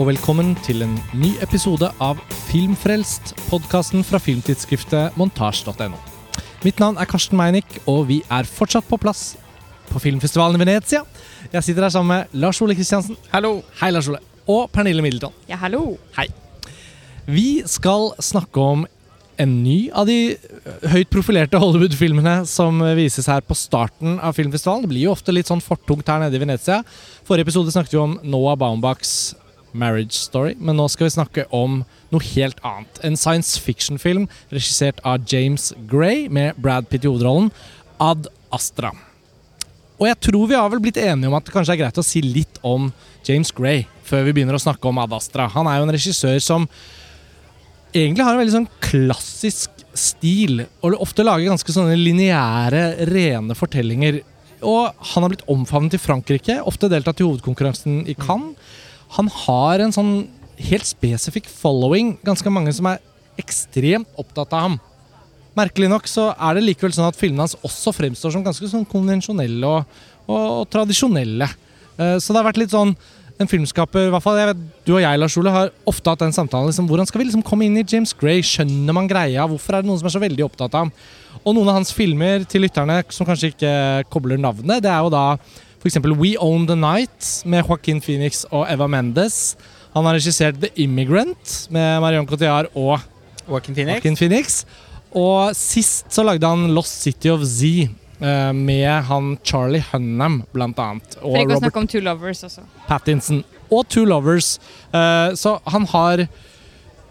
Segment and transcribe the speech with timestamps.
[0.00, 5.98] og velkommen til en ny episode av Filmfrelst, podkasten fra filmtidsskriftet montasj.no.
[6.64, 9.34] Mitt navn er Karsten Meinick, og vi er fortsatt på plass
[9.90, 11.02] på filmfestivalen i Venezia.
[11.52, 13.18] Jeg sitter her sammen med Lars Ole Kristiansen.
[13.34, 13.58] Hallo.
[13.82, 14.22] Hei, Lars Ole.
[14.48, 15.36] Og Pernille Middleton.
[15.50, 15.98] Ja, hallo.
[16.16, 16.30] Hei.
[17.28, 18.86] Vi skal snakke om
[19.40, 20.16] en ny av de
[20.94, 24.84] høyt profilerte Hollywood-filmene som vises her på starten av filmfestivalen.
[24.84, 26.80] Det blir jo ofte litt sånn fortungt her nede i Venezia.
[27.28, 29.34] Forrige episode snakket vi om Noah Baumbachs
[29.72, 33.00] Marriage Story, men nå skal vi snakke om noe helt annet.
[33.06, 37.50] En science fiction-film regissert av James Gray med Brad Pitt i hovedrollen,
[38.00, 38.92] Ad Astra.
[40.00, 42.06] Og jeg tror vi har vel blitt enige om at det kanskje er greit å
[42.06, 42.88] si litt om
[43.26, 45.50] James Gray før vi begynner å snakke om Ad Astra.
[45.52, 46.66] Han er jo en regissør som
[47.92, 54.20] egentlig har en veldig sånn klassisk stil, og ofte lager ganske sånne lineære, rene fortellinger.
[54.66, 58.56] Og han har blitt omfavnet i Frankrike, ofte deltatt i hovedkonkurransen i Cannes.
[59.16, 60.14] Han har en sånn
[60.60, 63.00] helt spesifikk following, ganske mange som er
[63.40, 64.80] ekstremt opptatt av ham.
[65.58, 68.86] Merkelig nok så er det likevel sånn at filmene hans også fremstår som ganske sånn
[68.88, 71.48] konvensjonelle og, og, og tradisjonelle.
[71.96, 72.94] Eh, så det har vært litt sånn
[73.40, 76.20] en filmskaper, i hvert fall jeg vet, Du og jeg Lars Ole, har ofte hatt
[76.20, 76.68] den samtalen.
[76.68, 78.42] Liksom, hvordan skal vi liksom komme inn i James Gray?
[78.44, 79.46] Skjønner man greia?
[79.48, 80.92] Hvorfor er det noen som er så veldig opptatt av ham?
[81.40, 83.72] Og noen av hans filmer til lytterne som kanskje ikke
[84.12, 85.24] kobler navnet, det er jo da
[85.80, 85.96] f.eks.
[86.20, 89.56] We Own The Night med Joaquin Phoenix og Eva Mendes.
[89.94, 93.00] Han har regissert The Immigrant med Marion Cotillard og
[93.48, 93.96] Joaquin Phoenix.
[93.96, 94.60] Joaquin Phoenix.
[95.16, 97.64] Og sist så lagde han Lost City of Z
[98.20, 101.16] eh, med han Charlie Hunnam, blant annet.
[101.22, 102.66] Og For ikke å snakke om Two Lovers også.
[102.86, 103.42] Pattinson.
[103.70, 104.58] Og Two Lovers.
[104.92, 106.26] Eh, så han har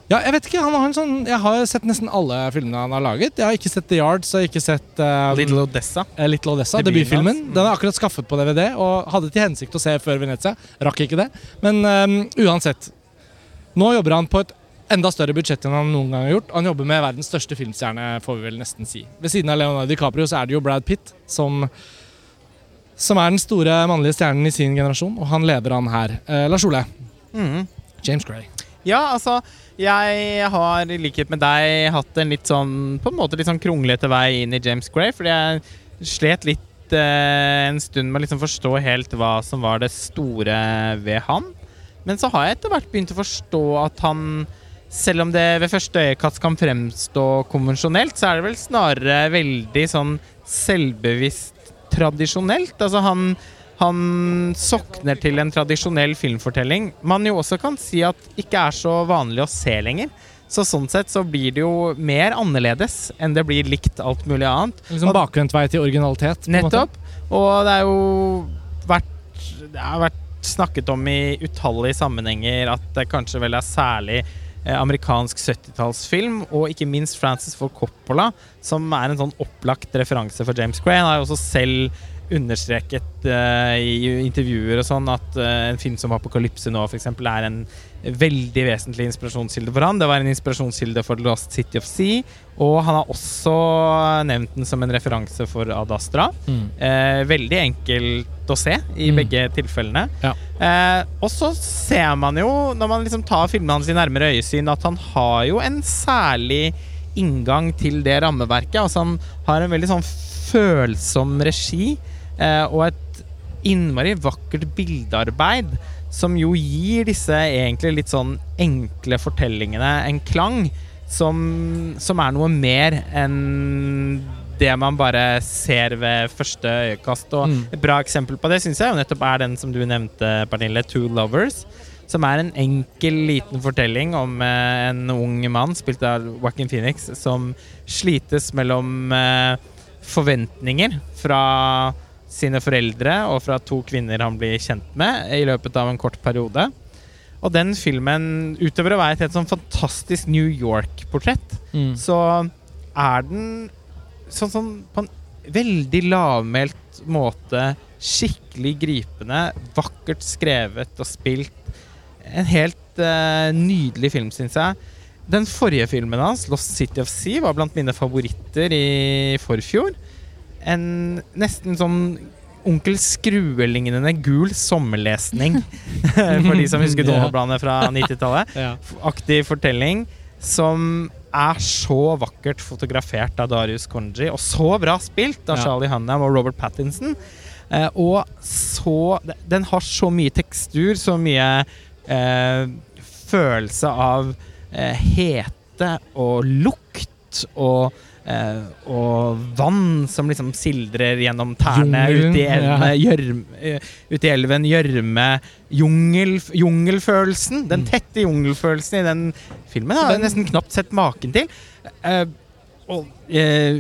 [0.09, 0.61] Ja, jeg vet ikke.
[0.65, 3.35] Han har en sånn Jeg har sett nesten alle filmene han har laget.
[3.38, 6.05] Jeg har ikke sett The Yard, så jeg har ikke sett uh, Little Odessa.
[6.17, 7.44] eh, Little Odessa, debutfilmen.
[7.53, 10.56] Den er akkurat skaffet på DVD og hadde til hensikt å se før Venezia.
[10.81, 11.28] Rakk ikke det.
[11.61, 12.16] Men um,
[12.47, 12.89] uansett.
[13.78, 14.56] Nå jobber han på et
[14.89, 16.51] enda større budsjett enn han noen gang har gjort.
[16.57, 19.03] Han jobber med verdens største filmstjerne, får vi vel nesten si.
[19.22, 21.67] Ved siden av Leonardo DiCaprio så er det jo Brad Pitt som
[23.00, 26.17] som er den store mannlige stjernen i sin generasjon, og han leder han her.
[26.28, 26.81] Eh, Lars Ole,
[27.31, 27.67] Mm.
[28.03, 28.47] James Gray.
[28.84, 29.38] Ja, altså
[29.79, 33.62] Jeg har i likhet med deg hatt en litt sånn På en måte litt sånn
[33.63, 38.23] kronglete vei inn i James Gray, fordi jeg slet litt eh, en stund med å
[38.25, 40.57] liksom forstå helt hva som var det store
[41.03, 41.47] ved han.
[42.07, 44.22] Men så har jeg etter hvert begynt å forstå at han
[44.90, 49.85] selv om det ved første øyekast kan fremstå konvensjonelt, så er det vel snarere veldig
[49.91, 50.16] sånn
[50.50, 52.75] selvbevisst tradisjonelt.
[52.79, 53.35] Altså han,
[53.79, 54.00] han
[54.59, 56.91] sokner til en tradisjonell filmfortelling.
[57.07, 60.12] Man jo også kan si at ikke er så vanlig å se lenger.
[60.50, 64.47] Så sånn sett så blir det jo mer annerledes enn det blir likt alt mulig
[64.50, 64.81] annet.
[64.90, 66.44] Liksom bakvendt vei til originalitet.
[66.44, 66.81] på en måte.
[66.81, 67.00] Nettopp.
[67.29, 68.00] Og det er jo
[68.90, 69.16] vært
[69.69, 74.75] Det har vært snakket om i utallige sammenhenger at det kanskje vel er særlig eh,
[74.75, 78.29] amerikansk 70-tallsfilm, og ikke minst Francis Ford Coppola,
[78.63, 80.97] som er en sånn opplagt referanse for James Gray.
[81.00, 85.95] Han har jo også selv understreket uh, i intervjuer og sånn at uh, en film
[86.00, 87.07] som Apokalypse nå f.eks.
[87.09, 87.59] er en
[88.03, 89.97] veldig vesentlig inspirasjonskilde for han.
[90.00, 92.22] Det var en inspirasjonskilde for The Lost City of Sea,
[92.62, 93.56] og han har også
[94.29, 96.29] nevnt den som en referanse for Ad Astra.
[96.47, 96.62] Mm.
[96.79, 99.17] Uh, veldig enkelt å se i Mm.
[99.19, 100.07] begge tilfellene.
[100.23, 100.31] Ja.
[101.22, 104.81] Og så ser man jo, når man liksom tar filmene hans i nærmere øyesyn, at
[104.88, 106.72] han har jo en særlig
[107.19, 108.79] inngang til det rammeverket.
[108.81, 110.06] Altså Han har en veldig sånn
[110.50, 111.94] følsom regi
[112.72, 113.23] og et
[113.67, 115.73] innmari vakkert bildearbeid
[116.09, 120.69] som jo gir disse egentlig litt sånn enkle fortellingene en klang
[121.09, 121.41] som,
[121.99, 124.22] som er noe mer enn
[124.59, 127.31] det man bare ser ved første øyekast.
[127.33, 127.61] Og Mm.
[127.72, 131.07] et bra eksempel på det syns jeg nettopp er den som du nevnte, Pernille, Two
[131.07, 131.66] Lovers.
[132.09, 137.05] Som er en enkel, liten fortelling om eh, en ung mann, spilt av Joaquin Phoenix,
[137.14, 137.53] som
[137.85, 139.55] slites mellom eh,
[140.02, 141.93] forventninger fra
[142.29, 146.20] sine foreldre og fra to kvinner han blir kjent med i løpet av en kort
[146.23, 146.67] periode.
[147.40, 151.93] Og den filmen, utover å være et helt sånn fantastisk New York-portrett, Mm.
[151.96, 152.17] så
[152.97, 153.70] er den
[154.29, 155.09] sånn, sånn på en
[155.49, 159.41] veldig lavmælt måte skikkelig gripende,
[159.76, 161.53] vakkert skrevet og spilt.
[162.26, 164.76] En helt uh, nydelig film, syns jeg.
[165.29, 169.93] Den forrige filmen hans, 'Lost City of Sea', var blant mine favoritter i forfjor.
[170.67, 172.02] En nesten sånn
[172.67, 175.61] Onkel Skrue-lignende gul sommerlesning,
[176.14, 177.08] for de som husker.
[177.08, 178.73] Donald-bladet fra 90-tallet Ja.
[179.08, 180.03] aktiv fortelling
[180.44, 185.64] som er så vakkert fotografert av Darius Konji, og så bra spilt av Ja.
[185.64, 187.16] Charlie Hunnam og Robert Pattinson.
[187.72, 191.64] Eh, og så Den har så mye tekstur, så mye
[192.09, 192.67] eh,
[193.29, 194.34] følelse av
[194.73, 197.94] eh, hete og lukt og
[198.29, 198.59] eh,
[198.90, 202.85] og vann som liksom sildrer gjennom tærne ut i elven.
[202.85, 202.97] ja.
[203.09, 205.28] Gjørme, eh, ut i elven, gjørme
[205.81, 207.67] jungel, Jungelfølelsen.
[207.70, 207.90] Den Mm.
[207.90, 209.23] tette jungelfølelsen i den
[209.70, 211.47] filmen har jeg nesten knapt sett maken til.
[212.05, 212.26] Uh,
[212.90, 213.79] og uh,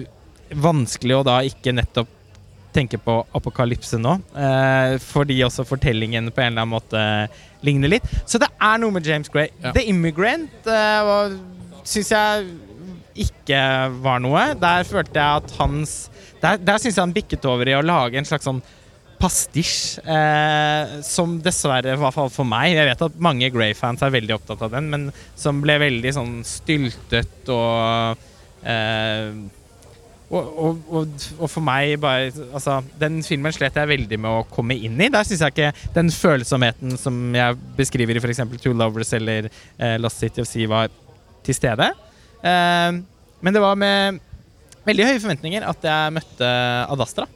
[0.53, 2.07] vanskelig å da ikke nettopp
[2.73, 4.11] tenke på apokalypse nå,
[5.01, 7.01] fordi også fortellingen på en eller annen måte
[7.65, 8.05] ligner litt.
[8.29, 9.49] Så det er noe med James Gray.
[9.63, 9.71] Ja.
[9.73, 11.33] The Immigrant uh,
[11.83, 12.45] syns jeg
[13.25, 13.61] ikke
[14.03, 14.49] var noe.
[14.59, 15.95] Der følte jeg at hans
[16.39, 18.61] Der, der syns jeg han bikket over i å lage en slags sånn
[19.19, 24.13] pastisj, eh, som dessverre, i hvert fall for meg Jeg vet at mange Grey-fans er
[24.15, 28.21] veldig opptatt av den, men som ble veldig sånn styltet og
[28.63, 29.33] eh,
[30.29, 34.43] og, og, og, og for meg bare Altså, den filmen slet jeg veldig med å
[34.51, 35.09] komme inn i.
[35.09, 38.43] Der syns jeg ikke den følsomheten som jeg beskriver i f.eks.
[38.61, 40.93] Two Lovers eller eh, Lost City of Sea, var
[41.45, 41.89] til stede.
[42.43, 42.99] Eh,
[43.41, 44.19] men det var med
[44.87, 46.53] veldig høye forventninger at jeg møtte
[46.89, 47.27] Ad Astra.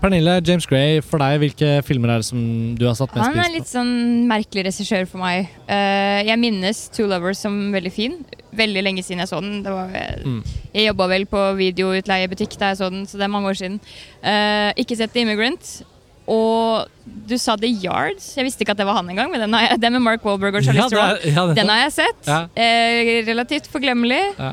[0.00, 2.40] Pernille, James Gray, for deg, hvilke filmer er det som
[2.78, 3.34] du har satt mest på?
[3.34, 3.90] Han er litt sånn
[4.30, 5.50] merkelig regissør for meg.
[5.68, 8.14] Eh, jeg minnes Two Lovers som veldig fin.
[8.56, 9.58] Veldig lenge siden jeg så den.
[9.66, 10.40] Det var, eh, Mm.
[10.72, 13.80] Jeg jobba vel på videoutleiebutikk da jeg så den, så det er mange år siden.
[14.22, 15.82] Eh, ikke sett The Immigrant.
[16.28, 16.88] Og
[17.26, 18.26] du sa The Yards.
[18.36, 20.24] Jeg visste ikke at det var han engang, men den, har jeg, den med Mark
[20.26, 22.20] Wahlberg og Ja, Charlize det er, ja, Den har jeg sett.
[22.28, 22.40] Ja.
[22.54, 24.20] Eh, relativt forglemmelig.
[24.38, 24.50] Ja.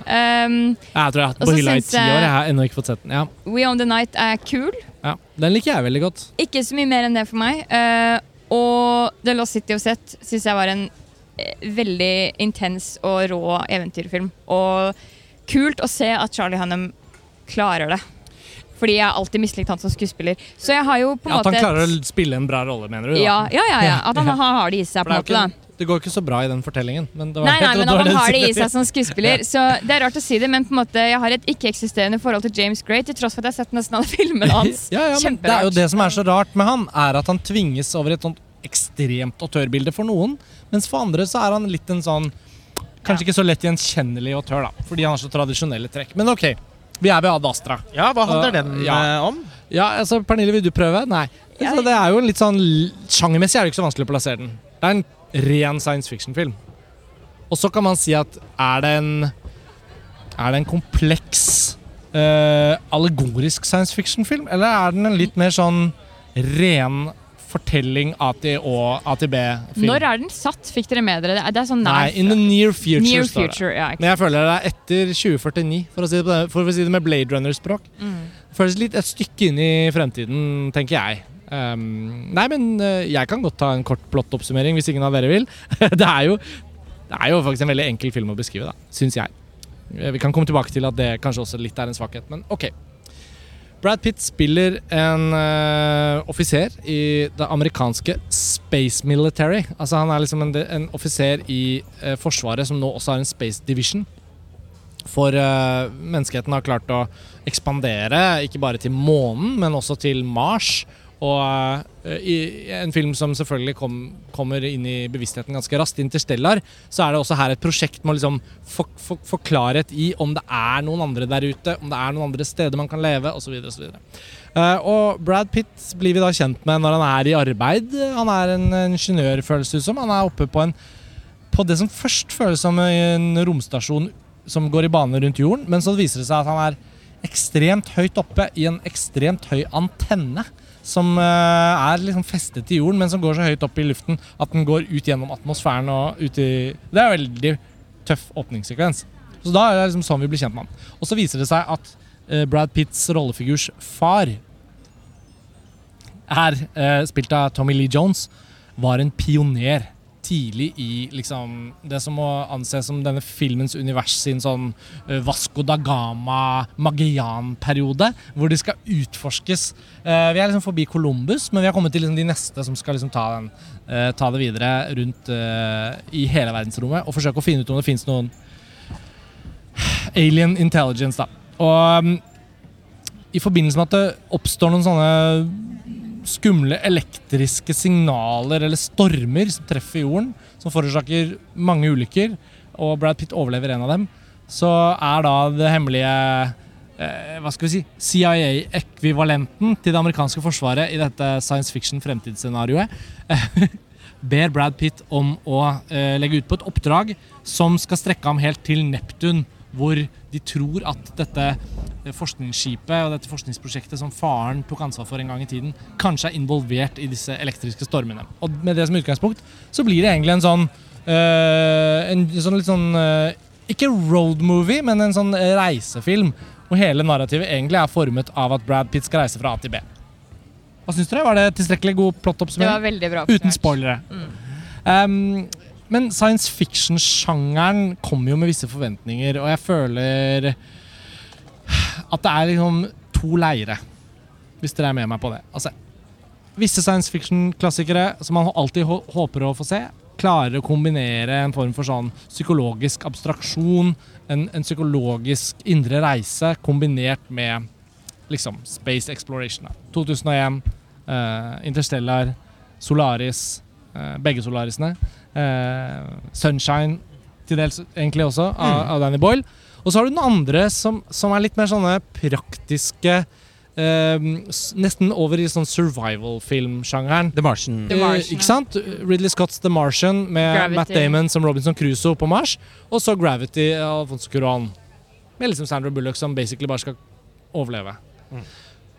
[0.47, 2.21] Um, Jeg tror jeg har hatt den på hylla i ti år.
[2.23, 3.13] Jeg har ennå ikke fått sett den.
[3.19, 3.25] Ja.
[3.45, 4.71] We Own The Night er kul.
[5.03, 5.15] Ja.
[5.37, 6.25] Den liker jeg veldig godt.
[6.41, 7.61] Ikke så mye mer enn det for meg.
[7.69, 8.17] Uh,
[8.57, 13.57] og The Lost City of Set syns jeg var en uh, veldig intens og rå
[13.67, 14.31] eventyrfilm.
[14.49, 14.97] Og
[15.51, 16.89] kult å se at Charlie Hunnam
[17.47, 18.01] klarer det.
[18.79, 20.35] Fordi jeg har alltid mislikt han som skuespiller.
[20.57, 22.89] Så jeg har jo på en Ja, at han klarer å spille en bra rolle,
[22.93, 23.17] mener du?
[23.21, 23.95] ja, ja, ja, ja.
[24.05, 24.35] At han Ja.
[24.37, 25.33] har det i seg, på en måte.
[25.33, 25.47] da.
[25.77, 27.07] det går ikke så bra i den fortellingen.
[27.13, 29.43] Men det var, Nei, nei, men han har det i seg som skuespiller.
[29.51, 32.19] Så det er rart å si det, men på en måte jeg har et ikke-eksisterende
[32.21, 34.87] forhold til James Gray, til tross for at jeg har sett nesten alle filmene hans.
[34.93, 37.27] Ja, ja, men det er jo det som er så rart med han, er at
[37.33, 40.33] han tvinges over et sånt ekstremt autørbilde for noen,
[40.73, 42.31] mens for andre så er han litt en sånn
[43.07, 46.09] Kanskje ikke så lett gjenkjennelig autør, da, fordi han har så tradisjonelle trekk.
[46.19, 46.41] Men ok,
[47.03, 47.79] vi er ved Ad Astra.
[47.95, 48.97] Ja, hva handler Uh, den ja.
[48.97, 49.41] eh, om?
[49.73, 51.03] Ja, altså, Pernille, vil du prøve?
[51.09, 51.25] Nei.
[51.59, 51.67] Jeg...
[51.69, 52.59] Altså, det er jo en litt sånn
[53.11, 54.51] Sjangermessig er det ikke så vanskelig å plassere den.
[54.77, 55.05] Det er en
[55.47, 56.53] ren science fiction-film.
[57.47, 59.11] Og så kan man si at er det en
[60.37, 61.77] Er det en kompleks
[62.13, 65.87] uh, allegorisk science fiction-film, eller er den en litt mer sånn
[66.37, 67.07] ren
[67.57, 69.85] fortelling A til Å, A til B-film?
[69.89, 70.69] Når er den satt?
[70.73, 71.45] Fikk dere med dere det?
[71.57, 73.53] Det sånn Nei, in the near future, Near står det.
[73.57, 73.89] future, ja.
[73.99, 76.75] Men jeg føler det er etter 2049, for å si det, på det, for å
[76.77, 77.89] si det med Blade Runner-språk.
[78.01, 78.19] Mm.
[78.57, 80.45] Føles litt et stykke inn i fremtiden,
[80.75, 81.25] tenker jeg.
[81.47, 81.83] Um,
[82.35, 85.45] nei, men eh, jeg kan godt ta en kort plottoppsummering hvis ingen av dere vil.
[85.79, 86.37] det, er jo,
[87.07, 89.31] det er jo faktisk en veldig enkel film å beskrive, da, syns jeg.
[89.95, 92.43] Eh, Vi kan komme tilbake til at det kanskje også litt er en svakhet, men
[92.51, 92.67] ok.
[93.81, 99.63] Brad Pitt spiller en uh, offiser i det amerikanske Space Military.
[99.77, 103.29] Altså Han er liksom en, en offiser i uh, Forsvaret som nå også har en
[103.29, 104.05] Space Division.
[105.07, 107.03] For uh, menneskeheten har klart å
[107.47, 110.81] ekspandere, ikke bare til månen, men også til Mars.
[111.25, 111.39] Og
[112.05, 112.35] eh, i
[112.77, 113.95] en film som selvfølgelig kom,
[114.35, 116.61] kommer inn i bevisstheten ganske raskt, 'Interstellar',
[116.93, 120.11] så er det også her et prosjekt med å liksom få, få, få klarhet i
[120.21, 123.01] om det er noen andre der ute, om det er noen andre steder man kan
[123.01, 123.57] leve, osv.
[123.65, 123.89] osv.
[124.57, 127.97] Uh, og Brad Pitt blir vi da kjent med når han er i arbeid.
[128.17, 129.97] Han er en ingeniør, føles det som.
[130.01, 130.75] Han er oppe på, en,
[131.53, 134.11] på det som først føles som en romstasjon
[134.47, 136.77] som går i bane rundt jorden, men så viser det seg at han er
[137.25, 140.45] ekstremt høyt oppe i en ekstremt høy antenne.
[140.87, 144.19] Som eh, er liksom festet til jorden, men som går så høyt opp i luften
[144.39, 147.53] at den går ut gjennom atmosfæren og ut i Det er en veldig
[148.07, 149.03] tøff åpningssekvens.
[149.43, 150.85] Så da er det liksom sånn vi blir kjent med han.
[151.01, 151.91] Og så viser det seg at
[152.29, 154.31] eh, Brad Pitts rollefigurs far
[156.27, 158.27] er eh, spilt av Tommy Lee Jones,
[158.77, 159.89] var en pioner
[160.27, 164.69] tidlig i liksom, det som må anses som denne filmens univers sin sånn
[165.07, 169.69] uh, Vasco da Gama, Magellan-periode, hvor de skal utforskes.
[170.03, 172.75] Uh, vi er liksom forbi Columbus, men vi har kommet til liksom de neste som
[172.77, 173.49] skal liksom ta, den,
[173.87, 175.31] uh, ta det videre rundt
[176.15, 178.29] i hele verdensrommet og forsøke å finne ut om det fins noen
[180.17, 181.27] alien intelligence, da.
[181.57, 182.17] Og um,
[183.35, 185.09] i forbindelse med at det oppstår noen sånne
[186.27, 192.35] skumle elektriske signaler eller stormer som treffer jorden, som forårsaker mange ulykker,
[192.77, 194.07] og Brad Pitt overlever en av dem,
[194.47, 196.13] så er da det hemmelige
[196.99, 202.87] eh, hva skal vi si, CIA-ekvivalenten til det amerikanske forsvaret i dette science fiction-fremtidsscenarioet
[204.31, 207.13] ber Brad Pitt om å eh, legge ut på et oppdrag
[207.47, 209.45] som skal strekke ham helt til Neptun,
[209.77, 215.21] hvor de tror at dette eh, forskningsskipet og dette forskningsprosjektet som faren tok ansvar for
[215.21, 218.25] en gang i tiden, kanskje er involvert i disse elektriske stormene.
[218.43, 222.69] Og med det som utgangspunkt så blir det egentlig en sånn øh, en sånn litt
[222.69, 226.31] sånn øh, Ikke road movie, men en sånn reisefilm.
[226.69, 229.71] Hvor hele narrativet egentlig er formet av at Brad Pitt skal reise fra A til
[229.71, 229.79] B.
[230.87, 231.25] Hva syns dere?
[231.27, 232.83] Var det tilstrekkelig god plottoppsummering?
[232.85, 233.23] veldig bra.
[233.27, 233.99] Uten spoilere.
[234.07, 234.47] spoilere.
[234.87, 235.47] Um,
[235.93, 240.49] men science fiction-sjangeren kommer jo med visse forventninger, og jeg føler
[242.13, 242.81] at det er liksom
[243.15, 243.77] to leire,
[244.61, 245.41] hvis dere er med meg på det.
[245.53, 245.71] Altså,
[246.57, 249.81] visse science fiction-klassikere som man alltid håper å få se,
[250.17, 253.93] klarer å kombinere en form for sånn psykologisk abstraksjon,
[254.33, 257.67] en, en psykologisk indre reise, kombinert med
[258.33, 259.69] liksom space exploration.
[259.95, 260.59] 2001,
[261.07, 262.33] uh, Interstellar,
[262.79, 263.61] Solaris,
[263.93, 264.95] uh, begge Solarisene.
[265.35, 266.99] Eh, Sunshine,
[267.47, 269.43] til dels egentlig også, av, av Danny Boyle.
[269.83, 273.13] Og så har du den andre som, som er litt mer sånne praktiske
[273.77, 274.25] eh,
[274.75, 277.31] Nesten over i sånn survival-filmsjangeren.
[277.37, 277.85] The Martian.
[277.87, 278.75] The Eh, Martian, ikke sant?
[279.07, 280.75] Ridley Scotts The Martian med Gravity.
[280.81, 282.57] Matt Damon som Robinson Crusoe på Mars.
[282.91, 284.69] Og så Gravity av Alfonso Cuarón.
[285.39, 286.97] Med liksom Sandra Bullock som basically bare skal
[287.55, 287.95] overleve.
[288.31, 288.43] Mm.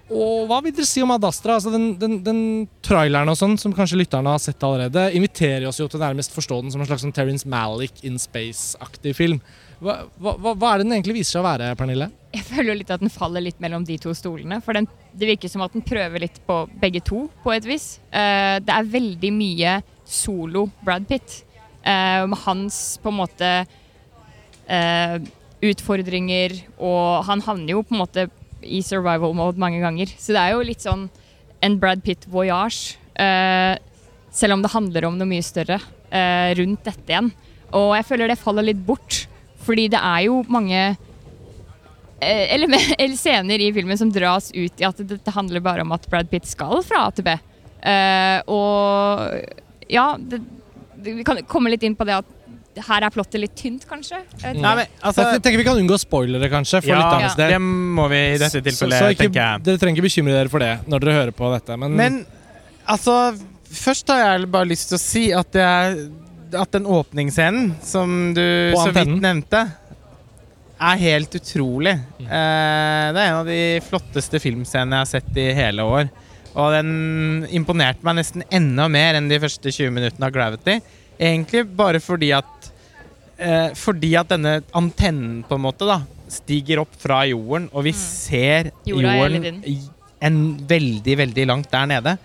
[0.08, 1.58] Og hva vil dere si om Ad Astra?
[1.58, 2.40] Altså den, den, den
[2.84, 6.62] traileren og sånn, som kanskje lytterne har sett allerede, inviterer oss jo til nærmest forstå
[6.64, 9.42] den som en slags sånn Terence Malick in space-aktig film.
[9.84, 12.08] Hva, hva, hva er det den egentlig viser seg å være, Pernille?
[12.34, 14.58] Jeg føler jo litt at den faller litt mellom de to stolene.
[14.64, 17.98] For den, det virker som at den prøver litt på begge to, på et vis.
[18.08, 19.76] Uh, det er veldig mye
[20.08, 21.42] solo Brad Pitt.
[21.84, 23.52] Uh, med hans på en måte
[24.72, 25.16] uh,
[25.68, 28.28] utfordringer, og han havner jo på en måte
[28.62, 30.10] i survival mode mange ganger.
[30.18, 31.08] Så det er jo litt sånn
[31.62, 32.96] en Brad Pitt-voyage.
[33.18, 33.76] eh,
[34.30, 35.80] selv om det handler om noe mye større
[36.12, 37.32] eh, rundt dette igjen.
[37.74, 39.24] Og jeg føler det faller litt bort,
[39.64, 40.96] fordi det er jo mange
[42.20, 45.92] eh, eleme- eller scener i filmen som dras ut i at dette handler bare om
[45.96, 47.34] at Brad Pitt skal fra A til B.
[47.82, 50.40] Eh, og ja, det,
[51.02, 52.34] vi kan komme litt inn på det at
[52.86, 54.20] her er plottet litt tynt, kanskje.
[54.42, 57.54] Jeg Nei, men, altså, jeg tenker vi kan unngå spoilere, kanskje, for ja, lytternes del.
[57.54, 57.60] det
[57.98, 59.64] må vi i dette tilfellet, så ikke, tenker jeg.
[59.66, 61.78] dere trenger ikke bekymre dere for det når dere hører på dette.
[61.84, 62.18] Men, Men
[62.88, 63.20] altså
[63.68, 65.98] Først har jeg bare lyst til å si at, det er,
[66.56, 69.60] at den åpningsscenen som du så vidt nevnte,
[70.78, 71.92] er helt utrolig.
[72.16, 72.24] Mm.
[72.24, 76.08] Eh, det er en av de flotteste filmscenene jeg har sett i hele år.
[76.58, 80.78] Og den imponerte meg nesten enda mer enn de første 20 minuttene av Gravity.
[81.18, 82.70] Egentlig bare fordi at
[83.38, 87.92] eh, Fordi at denne antennen på en måte da stiger opp fra jorden, og vi
[87.96, 88.90] ser Mm.
[88.92, 89.62] Jorda jorden
[90.20, 92.18] en veldig, veldig langt der nede,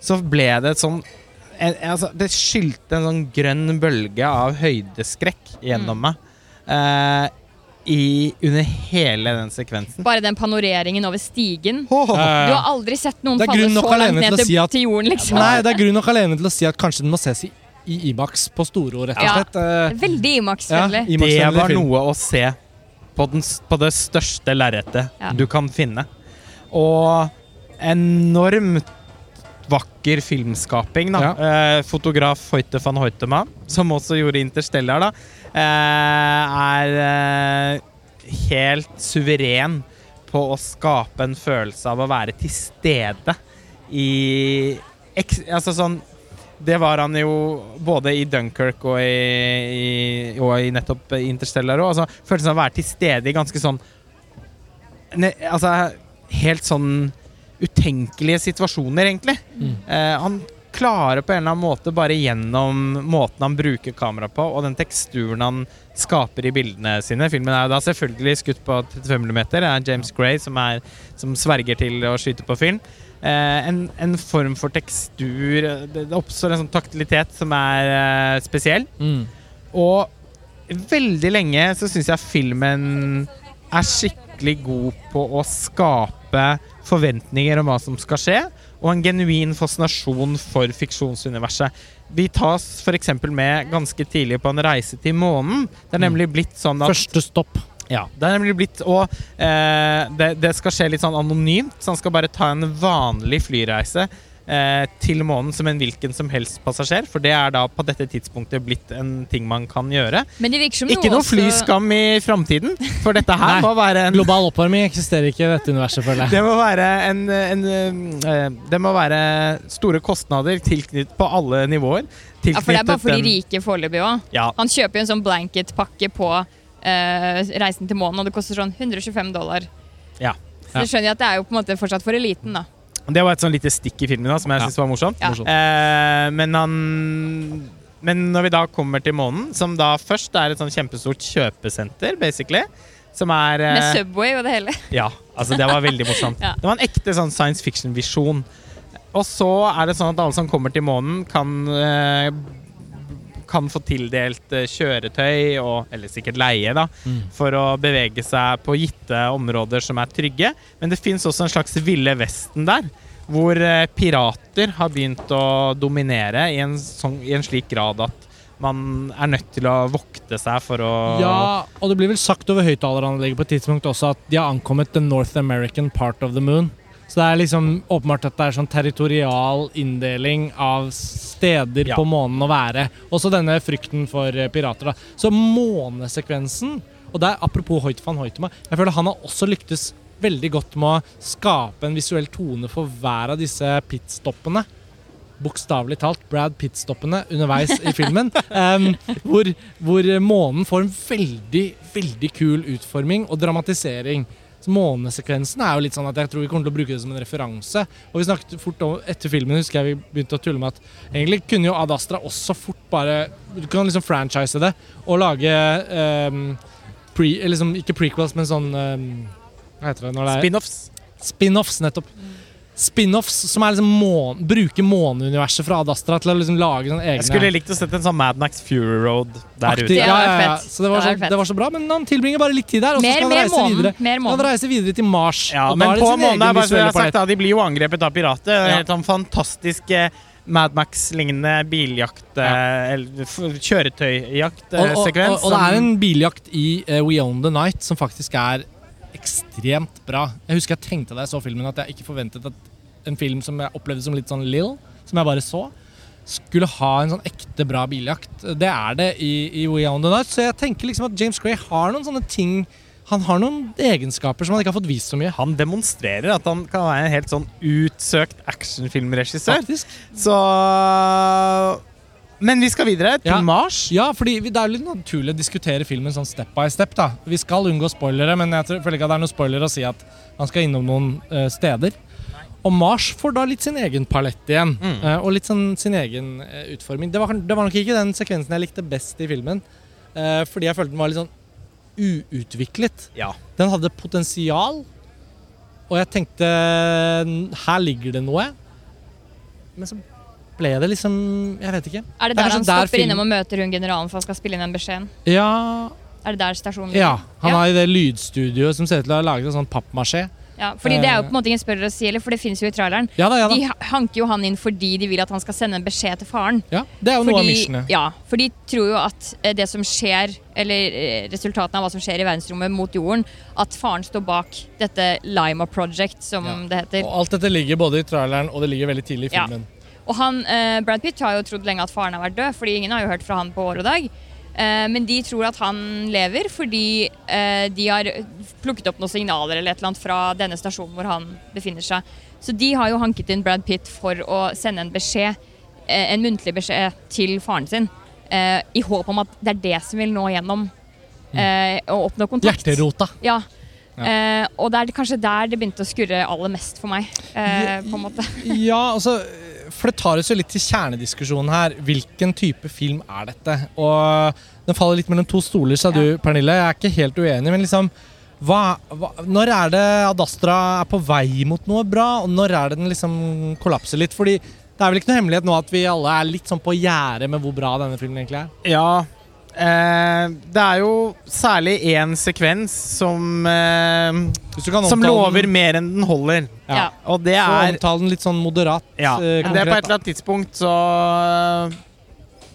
[0.00, 1.02] så ble det sånn
[1.58, 6.00] en, altså, Det skylte en sånn grønn bølge av høydeskrekk gjennom Mm.
[6.00, 6.16] meg.
[6.66, 7.28] Eh,
[7.84, 10.04] i, under hele den sekvensen.
[10.04, 11.80] Bare den panoreringen over stigen.
[11.90, 14.82] Eh, Du har aldri sett noen er falle så langt ned til, si at- til
[14.86, 15.34] jorden, liksom.
[15.38, 17.50] Nei, det er grunn nok alene til å si at kanskje den må ses i,
[17.86, 19.56] i Imax på Storo, rett og slett.
[19.58, 21.04] Ja, Veldig Imax-vennlig.
[21.06, 22.44] Det IMAX-vennlig var noe å se
[23.16, 25.32] på, den, på det største lerretet Ja.
[25.36, 26.06] du kan finne.
[26.72, 27.28] Og
[27.82, 28.88] enormt
[29.72, 31.12] vakker filmskaping.
[31.14, 31.32] Da.
[31.32, 35.10] Eh, fotograf Hoite van Hoitema, som også gjorde Interstellar, da,
[35.54, 37.80] eh, er eh,
[38.50, 39.80] helt suveren
[40.30, 43.34] på å skape en følelse av å være til stede
[43.92, 44.78] i
[45.52, 45.98] Altså sånn
[46.64, 47.32] det var han jo
[47.82, 49.16] både i Dunkerque og i,
[49.72, 51.92] i, og i nettopp Interstellar òg.
[51.92, 53.80] Altså, følelsen av å være til stede i ganske sånn
[55.20, 55.72] ne, Altså
[56.32, 56.88] helt sånn
[57.62, 59.36] utenkelige situasjoner, egentlig.
[59.54, 59.74] Mm.
[59.86, 60.40] Eh, han
[60.72, 64.76] klarer på en eller annen måte, bare gjennom måten han bruker kamera på, og den
[64.78, 65.60] teksturen han
[65.98, 69.40] skaper i bildene sine Filmen er jo da selvfølgelig skutt på 35 mm.
[69.52, 70.80] Det er James Gray som, er,
[71.20, 72.80] som sverger til å skyte på film.
[73.22, 78.40] Eh, en, en form for tekstur Det, det oppstår en sånn taktilitet som er eh,
[78.42, 78.88] spesiell.
[78.98, 79.22] Mm.
[79.78, 80.10] Og
[80.90, 82.82] veldig lenge så syns jeg filmen
[83.72, 86.44] er skikkelig god på å skape
[86.88, 88.38] forventninger om hva som skal skje,
[88.82, 91.70] og en genuin fascinasjon for fiksjonsuniverset.
[92.12, 93.14] Vi tas f.eks.
[93.30, 95.68] med ganske tidlig på en reise til månen.
[95.88, 97.60] Det er nemlig blitt sånn at Første stopp.
[97.90, 101.92] Ja, det er nemlig blitt Og eh, det, det skal skje litt sånn anonymt, så
[101.94, 104.06] han skal bare ta en vanlig flyreise
[104.46, 107.06] eh, til månen som en hvilken som helst passasjer.
[107.10, 110.24] For det er da på dette tidspunktet blitt en ting man kan gjøre.
[110.42, 112.74] Men det virker som Ikke noe også- flyskam i framtiden,
[113.04, 113.60] for dette her Nei.
[113.66, 116.34] må være en Global oppvarming eksisterer ikke i dette universet, føler jeg.
[116.38, 119.20] det må være en, en eh, Det må være
[119.72, 122.06] store kostnader tilknyttet på alle nivåer.
[122.42, 124.24] Ja, for det er bare for de rike foreløpig òg.
[124.34, 126.32] Ja, Han kjøper jo en sånn blanket-pakke på
[126.82, 129.66] reisen til månen, og det koster sånn 125 dollar.
[130.20, 130.34] Ja.
[130.72, 132.64] Så skjønner jeg at det er jo på en måte fortsatt for eliten, da.
[133.10, 134.66] Det var et sånn lite stikk i filmen da, som jeg Ja.
[134.68, 135.18] synes var morsomt.
[135.20, 135.30] Ja.
[135.32, 135.48] Morsomt.
[135.48, 137.70] Eh, men han
[138.02, 142.16] Men når vi da kommer til månen, som da først er et sånn kjempestort kjøpesenter,
[142.18, 142.62] basically,
[143.14, 144.72] som er eh, Med Subway og det hele.
[144.90, 145.08] Ja,
[145.38, 146.40] altså det var veldig morsomt.
[146.40, 146.54] Ja.
[146.58, 148.42] Det var en ekte sånn science fiction-visjon.
[149.14, 152.30] Og så er det sånn at alle som kommer til månen, kan eh,
[153.52, 157.20] kan få tildelt eh, kjøretøy, og, eller sikkert leie, da, Mm.
[157.36, 160.52] for å bevege seg på gitte områder som er trygge.
[160.80, 162.88] Men det fins også en slags ville vesten der,
[163.28, 168.28] hvor eh, pirater har begynt å dominere i en, sånn, i en slik grad at
[168.62, 172.50] man er nødt til å vokte seg for å Ja, og det blir vel sagt
[172.52, 176.34] over høyttaleranlegget på et tidspunkt også at de har ankommet the North American part of
[176.36, 176.68] the moon.
[177.12, 181.96] Så det er liksom åpenbart at det er sånn territorial inndeling av steder Ja.
[181.98, 182.86] på månen å være.
[183.12, 184.92] Også denne frykten for eh, pirater.
[184.92, 184.94] da.
[185.16, 186.80] Så månesekvensen
[187.12, 189.90] Og der, apropos Hoyt van Hoytema, jeg føler han har også lyktes
[190.22, 194.62] veldig godt med å skape en visuell tone for hver av disse pitstoppene
[195.42, 198.30] bokstavelig talt Brad Pitt-stoppene underveis i filmen.
[198.52, 198.92] Um,
[199.24, 199.48] hvor,
[199.82, 201.64] hvor månen får en veldig,
[201.94, 204.24] veldig kul utforming og dramatisering.
[204.70, 207.12] Månesekvensen er jo litt sånn at jeg tror vi kommer til å bruke det som
[207.14, 207.84] en referanse.
[208.12, 210.82] Og vi snakket fort om, Etter filmen husker jeg vi begynte å tulle med at
[211.12, 213.16] egentlig kunne jo Ad Astra også fort bare
[213.56, 215.52] Du kan liksom franchise det og lage
[216.30, 216.44] um,
[217.16, 219.08] pre, eller liksom, Ikke prequels, men sånn um,
[219.80, 220.78] Hva heter det når det er Spin-offs.
[221.22, 222.08] Spin-offs, nettopp.
[222.74, 227.04] Spin-offs som er liksom mån, bruker måneuniverset fra Ad Astra til å liksom lage sånne
[227.04, 229.28] egne Jeg skulle likt å sette en sånn Mad Max Fury Road
[229.60, 229.90] der Aktiv.
[229.90, 229.98] ute.
[229.98, 231.68] Ja, Ja, det ja, var Så det var, Det var så, det var så bra,
[231.74, 233.76] men han tilbringer bare litt tid der, og så skal han reise månen.
[233.76, 233.94] videre.
[233.98, 234.38] Mer månen.
[234.40, 235.42] han reiser videre til Mars.
[235.52, 237.24] Ja, og da men er på sin månen egen er bare jeg har sagt, da,
[237.28, 238.52] de blir jo angrepet av pirater.
[238.56, 238.76] Ja.
[238.80, 240.10] Helt sånn fantastiske
[240.46, 242.48] Mad Max-lignende biljakt ja.
[242.96, 245.36] eller f- Og, og, Kjøretøyjakt-sekvens.
[245.38, 248.64] og, og det er en biljakt i uh, We Own The Night som faktisk er
[249.22, 250.26] ekstremt bra.
[250.48, 253.40] Jeg husker jeg tenkte da jeg så filmen at jeg ikke forventet at en film
[253.42, 254.76] som jeg opplevde som litt sånn Lill,
[255.08, 255.66] som jeg bare så,
[256.28, 258.30] skulle ha en sånn ekte bra biljakt.
[258.42, 259.32] Det er det i,
[259.62, 262.24] i We Own The Night, så jeg tenker liksom at James Gray har noen sånne
[262.30, 262.62] ting
[263.10, 265.32] Han har noen egenskaper som han ikke har fått vist så mye.
[265.36, 269.58] Han demonstrerer at han kan være en helt sånn utsøkt actionfilmregissør.
[269.58, 269.90] Faktisk.
[270.14, 270.36] Så
[272.42, 273.40] Men vi skal videre til Ja.
[273.40, 273.84] Mars.
[273.94, 276.94] Ja, fordi vi- det er litt naturlig å diskutere filmen sånn step by step.
[276.94, 277.12] da.
[277.24, 279.84] Vi skal unngå spoilere, men jeg føler ikke at det er noe spoiler å si
[279.84, 279.96] at
[280.38, 281.92] han skal innom noen uh, steder.
[282.64, 285.04] Og Mars får da litt sin egen palett igjen, Mm.
[285.04, 287.10] uh, og litt sånn sin egen uh, utforming.
[287.12, 289.62] Det var, det var nok ikke den sekvensen jeg likte best i filmen,
[290.14, 291.28] eh, fordi jeg følte den var litt sånn
[291.98, 293.08] uutviklet.
[293.16, 293.32] Ja.
[293.56, 294.84] Den hadde potensial,
[295.90, 296.46] og jeg tenkte
[297.66, 298.52] her ligger det noe.
[299.76, 299.96] Men så
[300.58, 302.02] ble det liksom Jeg vet ikke.
[302.20, 304.22] Er det Det er der han stopper film- innom og møter hun generalen for han
[304.22, 305.08] skal spille inn den beskjeden?
[305.26, 305.88] Ja,
[306.24, 307.56] Er det der stasjonen Ja, han Ja.
[307.58, 310.28] har i det lydstudioet som ser ut til å ha laget en sånn pappmasjé.
[310.58, 311.22] Ja, fordi det er jo Eh.
[311.22, 313.08] på en måte ingen spørre å si, eller for det finnes jo i traileren.
[313.16, 313.54] Ja da, ja da.
[313.56, 316.26] De hanker jo han inn fordi de vil at han skal sende en beskjed til
[316.28, 316.62] faren.
[316.70, 317.88] Ja, det er jo noe av missionet.
[317.90, 321.90] ja, for de tror jo at eh, det som skjer, eller eh, resultatene av hva
[321.90, 323.24] som skjer i verdensrommet mot jorden,
[323.56, 324.46] at faren står bak
[324.78, 326.54] dette Lima Project, som Ja.
[326.68, 327.04] det heter.
[327.06, 329.66] Og alt dette ligger både i traileren og det ligger veldig tidlig i filmen.
[330.06, 332.76] Og han, eh, Brad Pitt har jo trodd lenge at faren har vært død, fordi
[332.76, 334.08] ingen har jo hørt fra han på år og dag.
[334.52, 335.78] Eh, men de tror at han
[336.12, 338.10] lever fordi eh, de har
[338.60, 342.04] plukket opp noen signaler eller et eller annet fra denne stasjonen hvor han befinner seg.
[342.42, 345.38] Så de har jo hanket inn Brad Pitt for å sende en beskjed,
[345.86, 347.88] eh, en muntlig beskjed til faren sin,
[348.28, 350.68] eh, i håp om at det er det som vil nå gjennom
[351.32, 352.66] eh, og oppnå kontakt.
[352.66, 353.08] Hjerterota.
[353.24, 353.40] Ja.
[353.96, 354.04] Ja.
[354.08, 357.08] Eh, og det er kanskje der det begynte å skurre aller mest for meg.
[357.32, 358.24] Eh, på en måte.
[358.44, 359.18] Ja, altså
[359.72, 361.76] For det tar oss jo litt til kjernediskusjonen her.
[361.82, 363.58] Hvilken type film er dette?
[363.80, 366.54] Og den faller litt mellom to stoler, sa du, Pernille.
[366.58, 367.90] Jeg er ikke helt uenig, men liksom
[368.42, 372.54] hva, hva, Når er det Ad Astra er på vei mot noe bra, og når
[372.58, 373.14] er det den liksom
[373.62, 374.16] kollapser litt?
[374.16, 376.74] Fordi det er vel ikke noe hemmelighet nå at vi alle er litt sånn på
[376.74, 378.48] gjerdet med hvor bra denne filmen egentlig er?
[378.72, 379.04] Ja.
[379.52, 380.92] Eh, det er jo
[381.28, 384.20] særlig én sekvens som eh,
[384.54, 386.46] Hvis du kan Som lover den, mer enn den holder.
[386.70, 386.76] ja.
[386.78, 386.86] Ja.
[387.04, 388.86] Og det Så er omtale den litt sånn moderat.
[388.96, 389.18] Ja.
[389.20, 390.72] eh, Det er på et eller annet tidspunkt så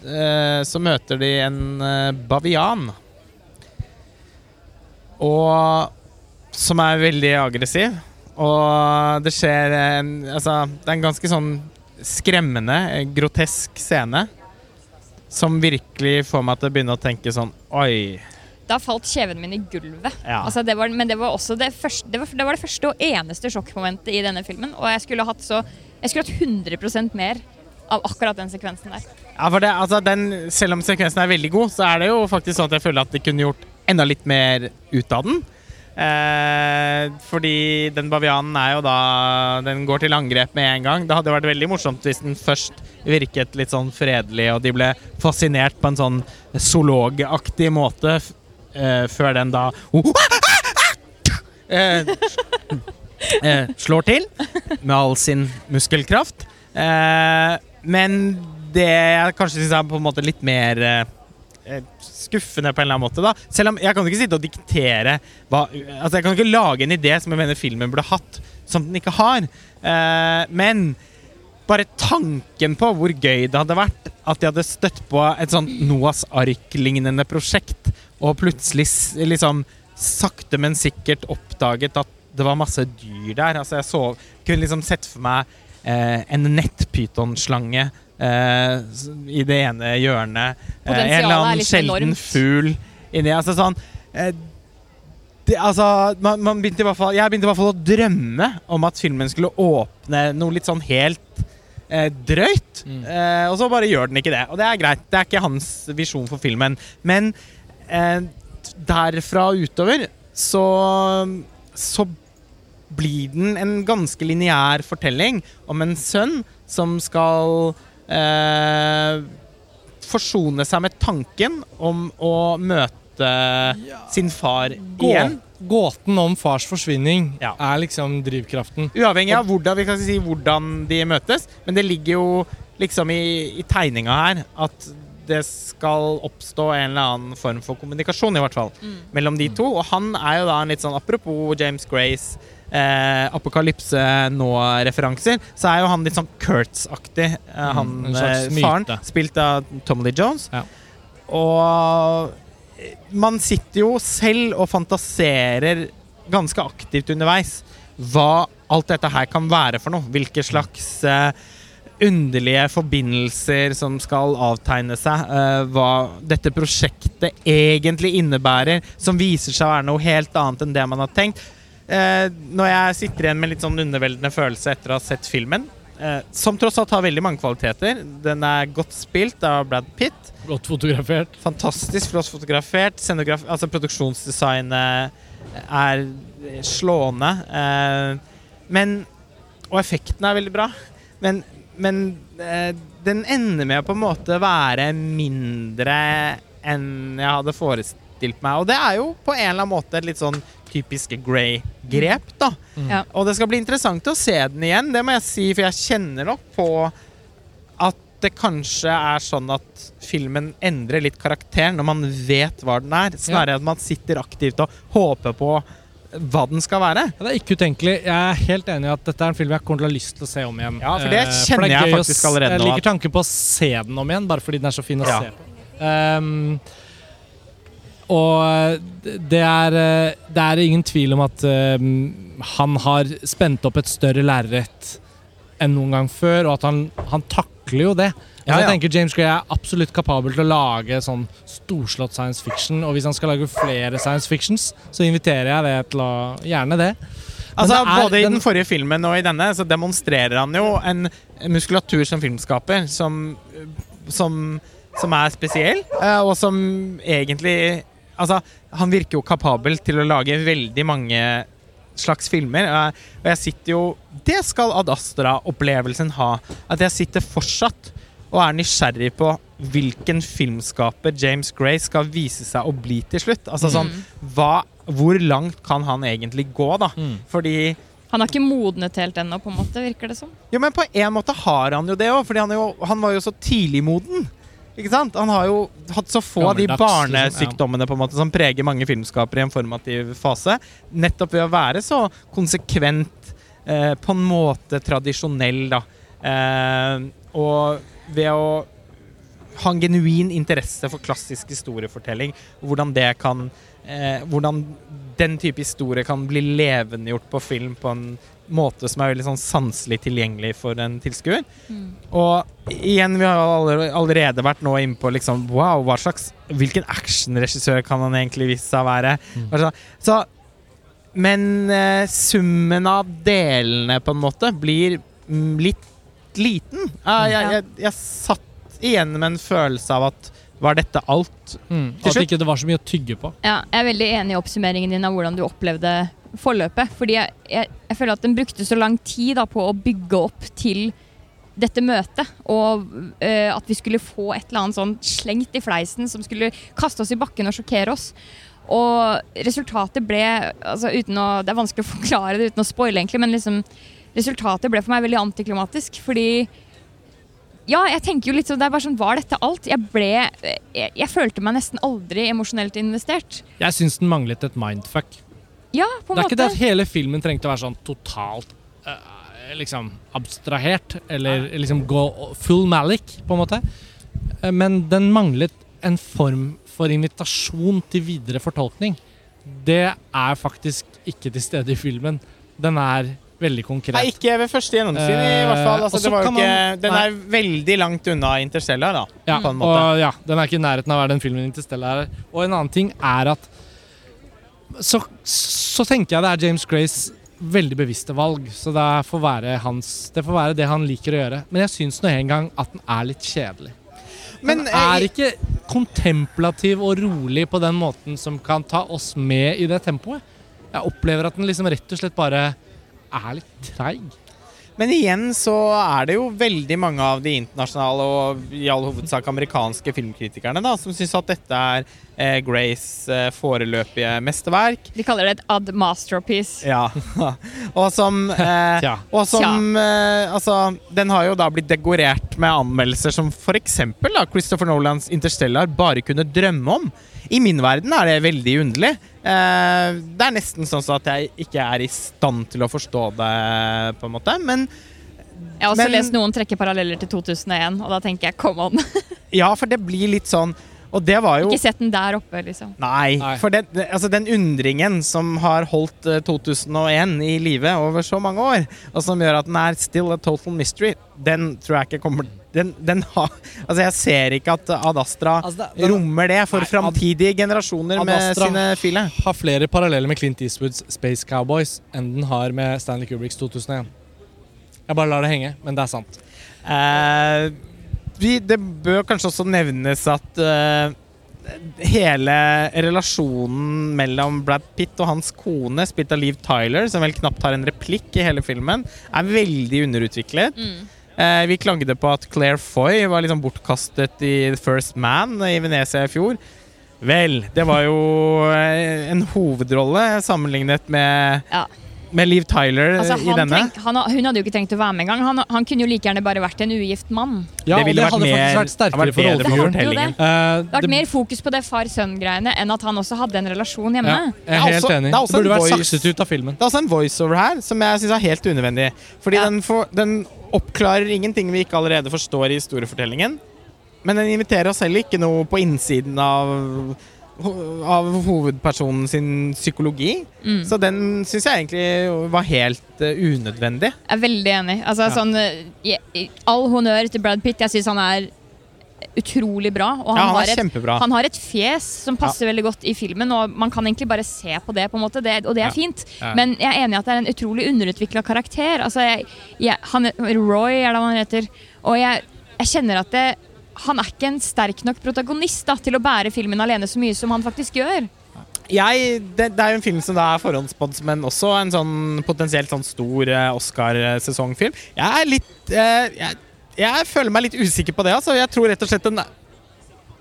[0.02, 2.88] eh, Så møter de en eh, bavian.
[5.22, 5.94] Og
[6.54, 7.94] Som er veldig aggressiv.
[8.38, 11.52] Og det skjer en Altså, det er en ganske sånn
[11.98, 12.76] skremmende,
[13.10, 14.20] grotesk scene.
[15.28, 18.18] Som virkelig får meg til å begynne å tenke sånn Oi.
[18.68, 20.16] Da falt kjeven min i gulvet.
[20.26, 20.42] Ja.
[20.42, 22.90] Altså, det var, men det var også det første, det var, det var det første
[22.90, 24.74] og eneste sjokkmomentet i denne filmen.
[24.76, 25.62] Og jeg skulle hatt så
[26.02, 27.40] Jeg skulle hatt 100% mer
[27.88, 29.06] av akkurat den sekvensen der.
[29.32, 32.20] Ja, for det, altså den, Selv om sekvensen er veldig god, så er det jo
[32.30, 35.40] faktisk sånn at jeg føler at de kunne gjort enda litt mer ut av den.
[35.98, 38.98] Eh, fordi den bavianen er jo da
[39.66, 41.06] Den går til angrep med en gang.
[41.08, 44.92] Det hadde vært veldig morsomt hvis den først virket litt sånn fredelig, og de ble
[45.18, 46.20] fascinert på en sånn
[46.54, 49.64] zoologaktig måte eh, før den da
[51.68, 52.06] eh,
[53.42, 54.28] eh, slår til
[54.78, 56.46] med all sin muskelkraft.
[56.78, 58.18] Eh, men
[58.74, 61.04] det jeg kanskje syns er på en måte litt mer eh,
[62.02, 63.24] skuffende på en eller annen måte.
[63.24, 65.18] da Selv om jeg kan ikke sitte og diktere
[65.50, 65.66] hva,
[66.00, 69.00] Altså Jeg kan ikke lage en idé som jeg mener filmen burde hatt, som den
[69.00, 69.46] ikke har.
[69.82, 70.92] Eh, men
[71.68, 75.72] bare tanken på hvor gøy det hadde vært at de hadde støtt på et sånt
[75.88, 78.86] Noas ark-lignende prosjekt, og plutselig
[79.28, 79.62] liksom
[79.98, 83.60] sakte, men sikkert oppdaget at det var masse dyr der.
[83.60, 84.02] Altså Jeg så,
[84.46, 85.48] kunne liksom sett for meg
[85.82, 90.68] eh, en nettpytonslange eh, i det ene hjørnet.
[90.82, 92.18] Eh, en eller er annen sjelden enormt.
[92.18, 92.72] fugl
[93.14, 93.76] inni Altså sånn
[94.12, 94.32] eh,
[95.48, 95.84] det, altså,
[96.20, 99.00] man, man begynte i hvert fall, jeg begynte i hvert fall å drømme om at
[99.00, 101.40] filmen skulle åpne noe litt sånn helt
[101.88, 102.82] eh, drøyt.
[102.84, 103.00] Mm.
[103.00, 104.44] Eh, og så bare gjør den ikke det.
[104.52, 105.06] Og det er greit.
[105.08, 106.76] Det er ikke hans visjon for filmen.
[107.00, 107.32] Men
[107.88, 108.28] eh,
[108.76, 110.04] derfra og utover
[110.36, 110.66] så,
[111.72, 112.04] så
[112.98, 117.72] blir den en ganske lineær fortelling om en sønn som skal
[118.08, 119.20] eh,
[120.08, 122.94] forsone seg med tanken om å møte
[124.14, 125.40] sin far Gå, igjen.
[125.68, 127.54] gåten om fars forsvinning Ja.
[127.58, 128.90] er liksom drivkraften.
[128.94, 132.46] Uavhengig av hvordan, vi kan si hvordan de møtes, men det ligger jo
[132.78, 134.88] liksom i, i tegninga her at
[135.28, 138.70] det skal oppstå en eller annen form for kommunikasjon, i hvert fall,
[139.12, 139.66] mellom de to.
[139.76, 142.38] Og han er jo da en litt sånn Apropos James Grace,
[142.70, 144.02] eh, Apokalypse
[144.34, 147.30] nå-referanser, så er jo han litt sånn Kurtz-aktig.
[147.36, 150.48] Eh, han en slags eh, faren, spilt av Tom Lee Jones.
[150.54, 150.64] Ja.
[151.38, 152.32] Og
[152.78, 155.88] eh, man sitter jo selv og fantaserer
[156.28, 157.60] ganske aktivt underveis
[157.98, 160.06] hva alt dette her kan være for noe.
[160.12, 161.30] Hvilke slags eh,
[162.04, 165.24] underlige forbindelser som skal avtegne seg.
[165.26, 165.90] Uh, hva
[166.22, 171.02] dette prosjektet egentlig innebærer, som viser seg å være noe helt annet enn det man
[171.02, 171.42] har tenkt.
[171.88, 175.64] Eh, når jeg sitter igjen med litt sånn underveldende følelse etter å ha sett filmen,
[175.96, 178.02] eh, som tross alt har veldig mange kvaliteter.
[178.24, 180.32] Den er godt spilt av Brad Pitt.
[180.48, 181.38] Godt fotografert.
[181.40, 183.00] Fantastisk flott fotografert.
[183.00, 185.24] Scenograf altså produksjonsdesignet
[185.64, 186.04] er
[186.66, 187.32] slående.
[187.48, 188.98] Eh, men
[189.68, 190.64] Og effekten er veldig bra.
[191.20, 191.42] Men,
[191.76, 191.96] men
[193.04, 195.96] den ender med å på en måte være mindre
[196.64, 198.62] enn jeg hadde forestilt meg.
[198.62, 200.40] Og det er jo på en eller annen måte et litt sånn
[200.72, 202.52] typisk Grey-grep, da.
[202.88, 203.02] Ja.
[203.14, 205.78] Og det skal bli interessant å se den igjen, det må jeg si, for jeg
[205.80, 206.68] kjenner nok på
[207.88, 212.94] at det kanskje er sånn at filmen endrer litt karakter når man vet hva den
[212.98, 215.52] er, snarere enn at man sitter aktivt og håper på
[216.32, 217.02] hva den skal være.
[217.12, 217.94] Ja, det er ikke utenkelig.
[218.00, 219.94] Jeg er helt enig i at dette er en film jeg kommer til å ha
[219.94, 220.78] lyst til å se om igjen.
[220.82, 223.28] Ja, for det kjenner kjenner det er jeg faktisk allerede Jeg liker tanken på å
[223.28, 225.18] se den om igjen, bare fordi den er så fin å Ja.
[225.20, 225.48] se på.
[225.84, 226.58] Ehm,
[228.08, 228.80] og
[229.30, 231.90] det er, eh, det er ingen tvil om at ehm,
[232.56, 234.94] han har spent opp et større lerret
[235.60, 238.12] enn noen gang før, og at han, han takler jo det.
[238.14, 238.58] Altså, Ja, ja.
[238.62, 242.94] Jeg tenker James Gray er absolutt kapabel til å lage sånn storslått science fiction, og
[242.96, 246.12] hvis han skal lage flere science fictions, så inviterer jeg det til å
[246.48, 246.92] Gjerne det.
[247.58, 250.76] Altså, det er både i den- forrige filmen og i denne så demonstrerer han jo
[250.78, 251.08] en
[251.50, 253.36] muskulatur som filmskaper som,
[254.08, 254.60] som,
[254.96, 256.56] som er spesiell, eh, og som
[257.02, 257.82] egentlig
[258.18, 258.40] Altså,
[258.80, 261.22] han virker jo kapabel til å lage veldig mange
[261.98, 262.66] slags filmer.
[262.68, 263.82] eh, Og jeg sitter jo
[264.24, 266.38] Det skal Ad Astra-opplevelsen ha.
[266.70, 267.92] At jeg sitter fortsatt
[268.28, 269.30] og er nysgjerrig på
[269.72, 273.48] hvilken filmskaper James Gray skal vise seg å bli til slutt.
[273.48, 273.88] Altså sånn
[274.34, 276.90] hva, Hvor langt kan han egentlig gå, da?
[276.96, 277.16] Mm.
[277.28, 277.54] Fordi
[278.10, 280.30] Han har ikke modnet helt ennå, på en måte, virker det som.
[280.52, 282.54] Jo, men på en måte har han jo det òg, fordi han,
[282.88, 284.24] han var jo så tidlig moden.
[284.78, 285.16] Ikke sant?
[285.18, 285.58] Han har jo
[285.90, 289.46] hatt så få av de liksom, barnesykdommene på en måte som preger mange filmskapere i
[289.48, 290.54] en formativ fase.
[290.94, 293.32] Nettopp ved å være så konsekvent,
[293.66, 295.82] eh, på en måte tradisjonell, da.
[296.22, 297.80] Eh, og
[298.14, 298.48] ved å
[299.58, 302.34] ha en genuin interesse for klassisk historiefortelling.
[302.62, 303.48] Hvordan det kan
[303.82, 304.62] eh, Hvordan
[305.18, 308.04] den type historie kan bli levendegjort på film på en
[308.54, 311.44] måte som er veldig sånn sanselig tilgjengelig for en tilskuer.
[311.68, 311.90] Mm.
[312.16, 317.80] Og igjen, vi har allerede vært nå inne på liksom Wow, hva slags Hvilken actionregissør
[317.86, 319.14] kan han egentlig vise seg å være?
[319.36, 319.68] Mm.
[320.04, 320.18] Så
[321.18, 325.86] Men eh, summen av delene, på en måte, blir mm, litt
[326.38, 326.90] liten.
[327.02, 330.28] Jeg, jeg, jeg, jeg satt igjen med en følelse av at
[330.62, 331.56] var dette alt?
[331.68, 331.90] Mm.
[332.02, 333.32] At ikke det var så mye å tygge på.
[333.44, 335.92] Ja, jeg er veldig enig i oppsummeringen din av hvordan du opplevde
[336.38, 336.94] forløpet.
[336.98, 340.24] Fordi jeg, jeg, jeg føler at den brukte så lang tid da, på å bygge
[340.28, 340.90] opp til
[341.58, 342.34] dette møtet.
[342.50, 342.84] Og
[343.22, 347.04] uh, at vi skulle få et eller annet sånn slengt i fleisen som skulle kaste
[347.04, 348.10] oss i bakken og sjokkere oss.
[348.68, 350.22] Og resultatet ble
[350.60, 353.62] altså uten å, Det er vanskelig å forklare det uten å spoile, egentlig, men liksom,
[354.16, 356.02] resultatet ble for meg veldig antiklimatisk.
[356.04, 356.28] Fordi
[357.68, 359.68] ja, jeg tenker jo litt sånn, det er bare sånn, Var dette alt?
[359.68, 363.42] Jeg ble Jeg, jeg følte meg nesten aldri emosjonelt investert.
[363.60, 365.20] Jeg syns den manglet et mindfuck.
[365.76, 368.54] Ja, på en Det er ikke det at hele filmen trengte å være sånn totalt
[368.88, 368.96] uh,
[369.58, 372.04] liksom abstrahert, eller liksom gå
[372.40, 373.60] full Malik, på en måte.
[374.42, 375.54] Eh, Men den manglet
[375.84, 378.96] en form for invitasjon til videre fortolkning.
[379.64, 382.18] Det er faktisk ikke til stede i filmen.
[382.60, 383.94] Den er veldig konkret.
[383.94, 385.82] Nei, ikke ved første gjennomsyn, i Eh, hvert fall.
[385.86, 389.04] Altså, det var jo ikke, man- den er veldig langt unna Interstellar, da.
[389.26, 389.78] Ja, på en måte.
[389.78, 392.08] og ja, den er ikke i nærheten av å være den filmen Interstellar er.
[392.32, 393.48] Og en annen ting er at
[394.80, 396.98] så, så tenker jeg det er James Grays
[397.40, 398.48] veldig bevisste valg.
[398.52, 401.44] Så det får være, hans, det, får være det han liker å gjøre.
[401.50, 403.72] Men jeg syns nå en gang at den er litt kjedelig.
[404.42, 405.32] Men Den er eh, ikke
[405.70, 410.22] kontemplativ og rolig på den måten som kan ta oss med i det tempoet.
[410.72, 412.42] Jeg opplever at den liksom rett og slett bare
[413.14, 414.02] er litt treig.
[414.78, 419.26] Men igjen så er det jo veldig mange av de internasjonale og i all hovedsak
[419.26, 424.90] amerikanske filmkritikerne da, som syns at dette er eh, Grays eh, foreløpige mesterverk.
[424.94, 426.66] De kaller det et ad masterpiece.
[426.66, 426.88] Ja.
[427.78, 430.58] og som, eh, og som eh, Altså,
[430.94, 433.78] den har jo da blitt dekorert med anmeldelser som f.eks.
[434.32, 436.90] Christopher Nolans Interstellar bare kunne drømme om.
[437.30, 438.92] I min verden er det veldig underlig.
[439.22, 443.32] Eh, det er nesten sånn at jeg ikke er i stand til å forstå det,
[444.00, 444.38] på en måte.
[444.42, 444.68] Men
[445.58, 448.58] Jeg har også Men- lest noen trekke paralleller til 2001, og da tenker jeg come
[448.58, 448.78] on.
[449.40, 450.54] ja, for det blir litt sånn
[450.92, 452.70] Og det var jo Ikke sett den der oppe, liksom.
[452.80, 453.34] Nei, Nei.
[453.40, 458.40] for det, altså den undringen som har holdt eh, 2001 i live over så mange
[458.40, 462.02] år, og som gjør at den er still a total mystery, den tror jeg ikke
[462.06, 462.24] kommer
[462.56, 463.28] den, den har
[463.68, 467.36] Altså, jeg ser ikke at Ad Astra Altså, det- den- rommer det for Nei, Ad-
[467.36, 469.02] generasjoner Ad med sine file.
[469.24, 473.86] Har flere paralleller med Clint Eastwoods Space Cowboys enn den har med Stanley Kubricks 2001.
[474.88, 476.18] Jeg bare lar det henge, men det er sant.
[476.64, 477.50] Eh,
[478.20, 480.94] vi, det bør kanskje også nevnes at uh,
[481.80, 482.36] hele
[482.74, 487.56] relasjonen mellom Brad Pitt og hans kone, spilt av Liv Tyler, som vel knapt har
[487.56, 490.58] en replikk i hele filmen, er veldig underutviklet.
[491.18, 495.56] Eh, vi klagde på at Claire Foy var liksom bortkastet i The First Man i
[495.64, 496.38] Venezia i fjor.
[496.98, 497.98] Vel, det var jo
[498.52, 501.66] eh, en hovedrolle sammenlignet med, Ja.
[502.12, 503.58] Med Liv Tyler Altså, i denne.
[503.70, 505.20] treng, han, hun hadde jo ikke trengt å være med engang.
[505.26, 507.46] Han, han kunne jo like gjerne bare vært en ugift mann.
[507.66, 509.72] Ja, Det ville det vært hadde mer- vært sterkere vært for bedre for rollefiguren.
[509.74, 510.14] fortellingen.
[510.16, 513.34] Det Uh, Det har vært mer fokus på det far-sønn-greiene enn at han også hadde
[513.42, 514.08] en relasjon hjemme.
[514.08, 515.10] ja, jeg er helt også- enig.
[515.12, 516.54] det er Det burde vært sakset ut av filmen.
[516.58, 518.90] Det er også en voiceover her som jeg syns er helt unødvendig.
[519.20, 519.44] Fordi Ja.
[519.44, 523.38] den, for, den oppklarer ingenting vi ikke allerede forstår i historiefortellingen.
[524.04, 526.96] Men den inviterer oss heller ikke noe på innsiden av,
[527.38, 530.24] av hovedpersonen sin psykologi.
[530.44, 530.64] Mm.
[530.66, 530.98] Så den
[531.28, 533.92] syns jeg egentlig var helt uh, unødvendig.
[533.92, 534.78] Jeg er veldig enig.
[534.84, 535.14] Altså, Ja.
[535.14, 537.58] sånn, eh, jeg- all honnør til Brad Pitt.
[537.60, 538.28] Jeg syns han er
[539.18, 539.92] utrolig bra.
[540.04, 542.94] Og han, ja, han har et, han har et fjes som passer veldig godt i
[542.94, 545.62] filmen, og man kan egentlig bare se på det, på en måte, det, og det
[545.62, 545.74] er Ja.
[545.74, 546.04] fint.
[546.20, 546.34] Ja.
[546.34, 548.80] Men jeg er enig i at det er en utrolig underutvikla karakter.
[548.82, 549.26] Altså, jeg,
[549.58, 551.48] jeg, han, Roy er det han heter.
[551.84, 552.22] Og jeg,
[552.58, 553.36] jeg kjenner at det,
[553.84, 557.16] han er ikke en sterk nok protagonist da, til å bære filmen alene så mye
[557.16, 558.08] som han faktisk gjør.
[558.68, 561.94] Jeg, det, det er jo en film som da er forhåndsspådd, men også en sånn
[562.26, 564.76] potensielt sånn stor eh, Oscar-sesongfilm.
[564.98, 566.40] Jeg er litt eh, jeg,
[566.78, 568.18] jeg føler meg litt usikker på det.
[568.18, 568.36] Altså.
[568.36, 569.22] Jeg tror rett og slett den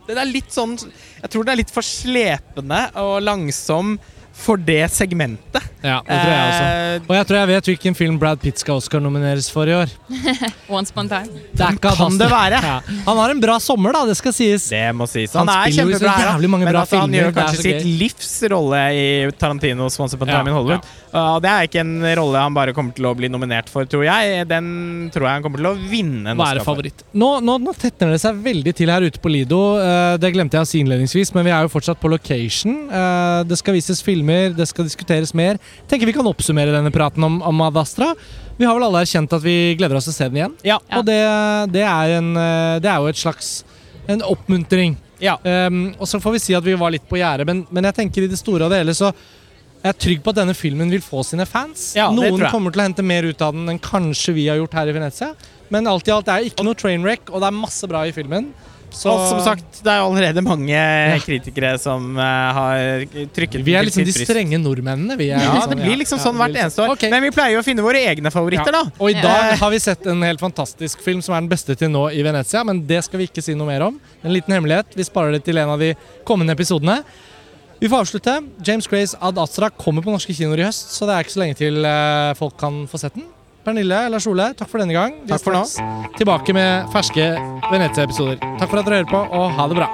[0.08, 3.98] den er litt sånn Jeg tror den er litt for slepende og langsom
[4.38, 5.57] for det segmentet.
[5.84, 6.68] Ja, det tror jeg også.
[6.68, 9.92] Eh, Og jeg tror jeg vet hvilken film Brad Pitt skal Oscar-nomineres for i år.
[10.78, 11.42] Once upon a time.
[11.54, 12.62] Det Kan det være?
[12.64, 12.78] Ja.
[13.06, 14.66] Han har en bra sommer, da, det skal sies.
[14.74, 15.36] Det må sies.
[15.38, 17.36] Han Han, er spiller jo så kjempebra her, jævlig mange men bra altså, han gjør
[17.38, 17.92] kanskje sitt gøy.
[18.02, 19.06] livs rolle i
[19.38, 20.90] Tarantinos Once Upon a Ja, Time in Hollywood.
[21.18, 24.04] Og det er ikke en rolle han bare kommer til å bli nominert for, tror
[24.06, 24.44] jeg.
[24.50, 24.68] Den
[25.14, 27.06] tror jeg han kommer til å vinne en Være favoritt.
[27.18, 29.62] Nå, nå, nå tetner det seg veldig til her ute på Lido.
[29.80, 32.84] Uh, det glemte jeg å si innledningsvis, men vi er jo fortsatt på location.
[32.92, 35.58] Uh, det skal vises filmer, det skal diskuteres mer.
[35.88, 38.12] Tenker vi kan oppsummere denne praten om, om Ad Astra.
[38.58, 40.56] Vi har vel alle erkjent at vi gleder oss til å se den igjen.
[40.68, 40.80] Ja.
[40.98, 41.20] Og det,
[41.74, 43.52] det, er en, eh, det er jo et slags
[44.08, 44.96] en oppmuntring.
[45.20, 45.36] Ja.
[45.44, 47.98] Um, og så får vi si at vi var litt på gjerdet, men, men jeg
[48.02, 50.90] tenker i det store og det hele så er jeg trygg på at denne filmen
[50.92, 51.92] vil få sine fans.
[51.98, 54.76] Ja, Noen kommer til å hente mer ut av den enn kanskje vi har gjort
[54.78, 55.32] her i Venezia.
[55.74, 58.06] Men alt i alt det er ikke noe train wreck, og det er masse bra
[58.08, 58.50] i filmen.
[58.98, 60.80] Så Og som sagt, det er jo allerede mange
[61.22, 62.24] kritikere som uh,
[62.58, 63.04] har
[63.36, 65.18] trykket vi er liksom de strenge nordmennene.
[65.20, 66.96] Vi er Ja, liksom, det blir liksom sånn hvert eneste år.
[66.96, 67.12] Okay.
[67.14, 68.84] Men vi pleier jo å finne våre egne favoritter, da.
[68.98, 69.22] Og i Ja.
[69.28, 72.26] dag har vi sett en helt fantastisk film som er den beste til nå i
[72.26, 74.02] Venezia, men det skal vi ikke si noe mer om.
[74.24, 74.98] En liten hemmelighet.
[74.98, 75.94] Vi sparer det til en av de
[76.26, 77.04] kommende episodene.
[77.80, 78.40] Vi får avslutte.
[78.66, 81.44] James Grays Ad Astra kommer på norske kinoer i høst, så det er ikke så
[81.44, 83.28] lenge til eh, folk kan få sett den.
[83.68, 85.18] Pernille Lars Ole, takk for denne gang.
[85.26, 85.66] Vi Takk for nå.
[86.16, 87.26] Tilbake med ferske
[87.68, 88.40] Venezia-episoder.
[88.62, 89.90] Takk for at dere hører på, og ha det bra.